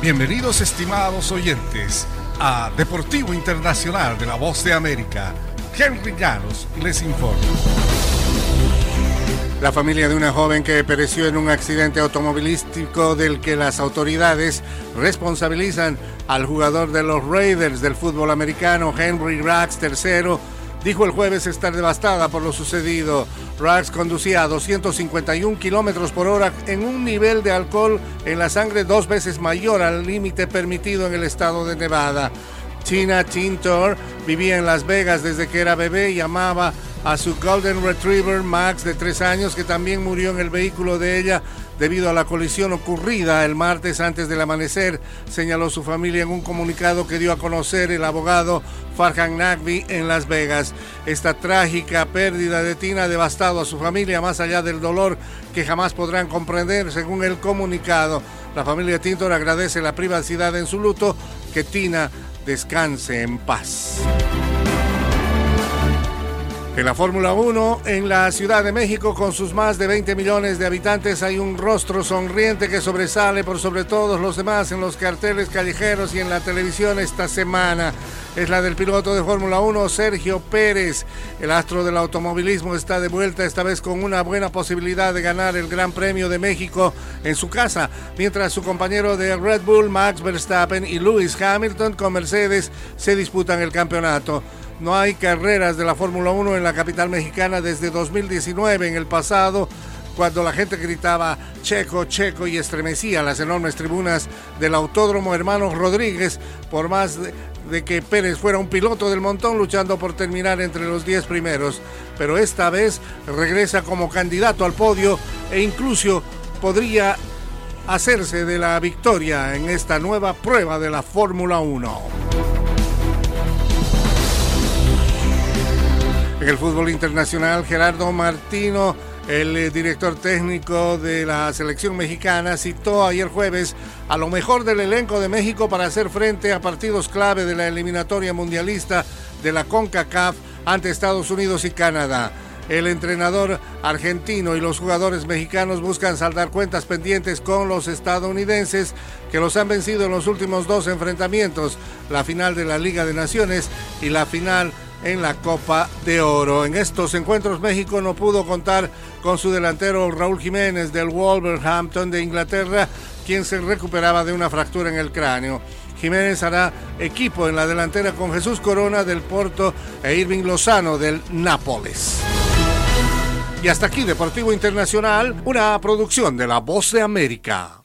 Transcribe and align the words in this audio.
Bienvenidos 0.00 0.60
estimados 0.60 1.32
oyentes 1.32 2.06
a 2.38 2.70
Deportivo 2.76 3.34
Internacional 3.34 4.16
de 4.16 4.26
la 4.26 4.36
Voz 4.36 4.62
de 4.62 4.72
América. 4.72 5.34
Henry 5.76 6.14
Llanos 6.16 6.68
les 6.80 7.02
informa. 7.02 7.42
La 9.60 9.72
familia 9.72 10.08
de 10.08 10.14
una 10.14 10.30
joven 10.30 10.62
que 10.62 10.84
pereció 10.84 11.26
en 11.26 11.36
un 11.36 11.50
accidente 11.50 11.98
automovilístico 11.98 13.16
del 13.16 13.40
que 13.40 13.56
las 13.56 13.80
autoridades 13.80 14.62
responsabilizan 14.96 15.98
al 16.28 16.46
jugador 16.46 16.92
de 16.92 17.02
los 17.02 17.26
Raiders 17.26 17.80
del 17.80 17.96
fútbol 17.96 18.30
americano, 18.30 18.94
Henry 18.96 19.40
Rax 19.40 19.80
III, 19.82 20.38
dijo 20.84 21.04
el 21.04 21.10
jueves 21.10 21.46
estar 21.46 21.74
devastada 21.74 22.28
por 22.28 22.42
lo 22.42 22.52
sucedido. 22.52 23.26
Rax 23.58 23.90
conducía 23.90 24.42
a 24.42 24.48
251 24.48 25.58
kilómetros 25.58 26.12
por 26.12 26.26
hora 26.26 26.52
en 26.66 26.84
un 26.84 27.04
nivel 27.04 27.42
de 27.42 27.52
alcohol 27.52 28.00
en 28.24 28.38
la 28.38 28.48
sangre 28.48 28.84
dos 28.84 29.08
veces 29.08 29.40
mayor 29.40 29.82
al 29.82 30.06
límite 30.06 30.46
permitido 30.46 31.06
en 31.06 31.14
el 31.14 31.24
estado 31.24 31.64
de 31.64 31.76
Nevada. 31.76 32.30
Tina 32.84 33.24
Tintor 33.24 33.96
vivía 34.26 34.56
en 34.56 34.64
Las 34.64 34.86
Vegas 34.86 35.22
desde 35.22 35.48
que 35.48 35.60
era 35.60 35.74
bebé 35.74 36.10
y 36.10 36.20
amaba 36.20 36.72
a 37.08 37.16
su 37.16 37.36
Golden 37.36 37.82
Retriever 37.82 38.42
Max 38.42 38.84
de 38.84 38.92
tres 38.92 39.22
años 39.22 39.54
que 39.54 39.64
también 39.64 40.04
murió 40.04 40.28
en 40.28 40.40
el 40.40 40.50
vehículo 40.50 40.98
de 40.98 41.18
ella 41.18 41.40
debido 41.78 42.10
a 42.10 42.12
la 42.12 42.26
colisión 42.26 42.74
ocurrida 42.74 43.46
el 43.46 43.54
martes 43.54 44.00
antes 44.00 44.28
del 44.28 44.42
amanecer, 44.42 45.00
señaló 45.26 45.70
su 45.70 45.82
familia 45.82 46.24
en 46.24 46.28
un 46.28 46.42
comunicado 46.42 47.06
que 47.06 47.18
dio 47.18 47.32
a 47.32 47.38
conocer 47.38 47.92
el 47.92 48.04
abogado 48.04 48.62
Farhan 48.94 49.38
Nagby 49.38 49.86
en 49.88 50.06
Las 50.06 50.28
Vegas. 50.28 50.74
Esta 51.06 51.32
trágica 51.32 52.04
pérdida 52.04 52.62
de 52.62 52.74
Tina 52.74 53.04
ha 53.04 53.08
devastado 53.08 53.60
a 53.60 53.64
su 53.64 53.78
familia 53.78 54.20
más 54.20 54.38
allá 54.40 54.60
del 54.60 54.82
dolor 54.82 55.16
que 55.54 55.64
jamás 55.64 55.94
podrán 55.94 56.28
comprender, 56.28 56.92
según 56.92 57.24
el 57.24 57.38
comunicado. 57.38 58.22
La 58.54 58.66
familia 58.66 59.00
Tintor 59.00 59.32
agradece 59.32 59.80
la 59.80 59.94
privacidad 59.94 60.54
en 60.58 60.66
su 60.66 60.78
luto, 60.78 61.16
que 61.54 61.64
Tina 61.64 62.10
descanse 62.44 63.22
en 63.22 63.38
paz. 63.38 64.02
En 66.78 66.84
la 66.84 66.94
Fórmula 66.94 67.32
1, 67.32 67.80
en 67.86 68.08
la 68.08 68.30
Ciudad 68.30 68.62
de 68.62 68.70
México, 68.70 69.12
con 69.12 69.32
sus 69.32 69.52
más 69.52 69.78
de 69.78 69.88
20 69.88 70.14
millones 70.14 70.60
de 70.60 70.66
habitantes, 70.66 71.24
hay 71.24 71.36
un 71.36 71.58
rostro 71.58 72.04
sonriente 72.04 72.68
que 72.68 72.80
sobresale 72.80 73.42
por 73.42 73.58
sobre 73.58 73.82
todos 73.82 74.20
los 74.20 74.36
demás 74.36 74.70
en 74.70 74.80
los 74.80 74.96
carteles 74.96 75.48
callejeros 75.48 76.14
y 76.14 76.20
en 76.20 76.30
la 76.30 76.38
televisión 76.38 77.00
esta 77.00 77.26
semana. 77.26 77.92
Es 78.36 78.48
la 78.48 78.62
del 78.62 78.76
piloto 78.76 79.12
de 79.12 79.24
Fórmula 79.24 79.58
1, 79.58 79.88
Sergio 79.88 80.38
Pérez. 80.38 81.04
El 81.40 81.50
astro 81.50 81.82
del 81.82 81.96
automovilismo 81.96 82.76
está 82.76 83.00
de 83.00 83.08
vuelta, 83.08 83.44
esta 83.44 83.64
vez 83.64 83.80
con 83.80 84.04
una 84.04 84.22
buena 84.22 84.52
posibilidad 84.52 85.12
de 85.12 85.22
ganar 85.22 85.56
el 85.56 85.66
Gran 85.66 85.90
Premio 85.90 86.28
de 86.28 86.38
México 86.38 86.94
en 87.24 87.34
su 87.34 87.50
casa, 87.50 87.90
mientras 88.16 88.52
su 88.52 88.62
compañero 88.62 89.16
de 89.16 89.34
Red 89.34 89.62
Bull, 89.62 89.90
Max 89.90 90.22
Verstappen, 90.22 90.86
y 90.86 91.00
Lewis 91.00 91.42
Hamilton 91.42 91.94
con 91.94 92.12
Mercedes 92.12 92.70
se 92.96 93.16
disputan 93.16 93.60
el 93.62 93.72
campeonato. 93.72 94.44
No 94.80 94.96
hay 94.96 95.14
carreras 95.14 95.76
de 95.76 95.84
la 95.84 95.96
Fórmula 95.96 96.30
1 96.30 96.56
en 96.56 96.62
la 96.62 96.72
capital 96.72 97.08
mexicana 97.08 97.60
desde 97.60 97.90
2019. 97.90 98.86
En 98.86 98.94
el 98.94 99.06
pasado, 99.06 99.68
cuando 100.16 100.44
la 100.44 100.52
gente 100.52 100.76
gritaba 100.76 101.36
Checo, 101.62 102.04
Checo 102.04 102.46
y 102.46 102.58
estremecía 102.58 103.24
las 103.24 103.40
enormes 103.40 103.74
tribunas 103.74 104.28
del 104.60 104.76
Autódromo 104.76 105.34
Hermanos 105.34 105.74
Rodríguez, 105.74 106.38
por 106.70 106.88
más 106.88 107.18
de, 107.70 107.84
que 107.84 108.02
Pérez 108.02 108.38
fuera 108.38 108.58
un 108.58 108.68
piloto 108.68 109.10
del 109.10 109.20
montón 109.20 109.58
luchando 109.58 109.98
por 109.98 110.12
terminar 110.12 110.60
entre 110.60 110.86
los 110.86 111.04
10 111.04 111.26
primeros. 111.26 111.80
Pero 112.16 112.38
esta 112.38 112.70
vez 112.70 113.00
regresa 113.26 113.82
como 113.82 114.08
candidato 114.08 114.64
al 114.64 114.74
podio 114.74 115.18
e 115.50 115.60
incluso 115.60 116.22
podría 116.60 117.16
hacerse 117.88 118.44
de 118.44 118.58
la 118.58 118.78
victoria 118.78 119.56
en 119.56 119.68
esta 119.70 119.98
nueva 119.98 120.34
prueba 120.34 120.78
de 120.78 120.90
la 120.90 121.02
Fórmula 121.02 121.58
1. 121.58 122.57
El 126.48 126.56
fútbol 126.56 126.88
internacional, 126.88 127.66
Gerardo 127.66 128.10
Martino, 128.10 128.96
el 129.28 129.54
eh, 129.54 129.68
director 129.68 130.14
técnico 130.14 130.96
de 130.96 131.26
la 131.26 131.52
selección 131.52 131.94
mexicana, 131.94 132.56
citó 132.56 133.04
ayer 133.04 133.28
jueves 133.28 133.76
a 134.08 134.16
lo 134.16 134.30
mejor 134.30 134.64
del 134.64 134.80
elenco 134.80 135.20
de 135.20 135.28
México 135.28 135.68
para 135.68 135.84
hacer 135.84 136.08
frente 136.08 136.54
a 136.54 136.62
partidos 136.62 137.10
clave 137.10 137.44
de 137.44 137.54
la 137.54 137.68
eliminatoria 137.68 138.32
mundialista 138.32 139.04
de 139.42 139.52
la 139.52 139.64
CONCACAF 139.64 140.36
ante 140.64 140.88
Estados 140.88 141.30
Unidos 141.30 141.66
y 141.66 141.70
Canadá. 141.70 142.32
El 142.70 142.86
entrenador 142.86 143.60
argentino 143.82 144.56
y 144.56 144.60
los 144.62 144.78
jugadores 144.78 145.26
mexicanos 145.26 145.82
buscan 145.82 146.16
saldar 146.16 146.48
cuentas 146.48 146.86
pendientes 146.86 147.42
con 147.42 147.68
los 147.68 147.88
estadounidenses 147.88 148.94
que 149.30 149.38
los 149.38 149.58
han 149.58 149.68
vencido 149.68 150.06
en 150.06 150.12
los 150.12 150.26
últimos 150.26 150.66
dos 150.66 150.86
enfrentamientos, 150.86 151.76
la 152.08 152.24
final 152.24 152.54
de 152.54 152.64
la 152.64 152.78
Liga 152.78 153.04
de 153.04 153.12
Naciones 153.12 153.68
y 154.00 154.08
la 154.08 154.24
final 154.24 154.72
en 155.04 155.22
la 155.22 155.34
Copa 155.34 155.88
de 156.04 156.20
Oro. 156.20 156.64
En 156.64 156.74
estos 156.74 157.14
encuentros 157.14 157.60
México 157.60 158.00
no 158.00 158.14
pudo 158.14 158.46
contar 158.46 158.90
con 159.22 159.38
su 159.38 159.50
delantero 159.50 160.10
Raúl 160.10 160.40
Jiménez 160.40 160.92
del 160.92 161.08
Wolverhampton 161.08 162.10
de 162.10 162.22
Inglaterra, 162.22 162.88
quien 163.26 163.44
se 163.44 163.60
recuperaba 163.60 164.24
de 164.24 164.32
una 164.32 164.50
fractura 164.50 164.90
en 164.90 164.96
el 164.96 165.12
cráneo. 165.12 165.60
Jiménez 166.00 166.42
hará 166.42 166.72
equipo 166.98 167.48
en 167.48 167.56
la 167.56 167.66
delantera 167.66 168.12
con 168.12 168.32
Jesús 168.32 168.60
Corona 168.60 169.04
del 169.04 169.20
Porto 169.20 169.74
e 170.02 170.14
Irving 170.14 170.44
Lozano 170.44 170.96
del 170.96 171.20
Nápoles. 171.32 172.20
Y 173.62 173.68
hasta 173.68 173.86
aquí 173.86 174.04
Deportivo 174.04 174.52
Internacional, 174.52 175.34
una 175.44 175.78
producción 175.80 176.36
de 176.36 176.46
La 176.46 176.58
Voz 176.58 176.92
de 176.92 177.02
América. 177.02 177.78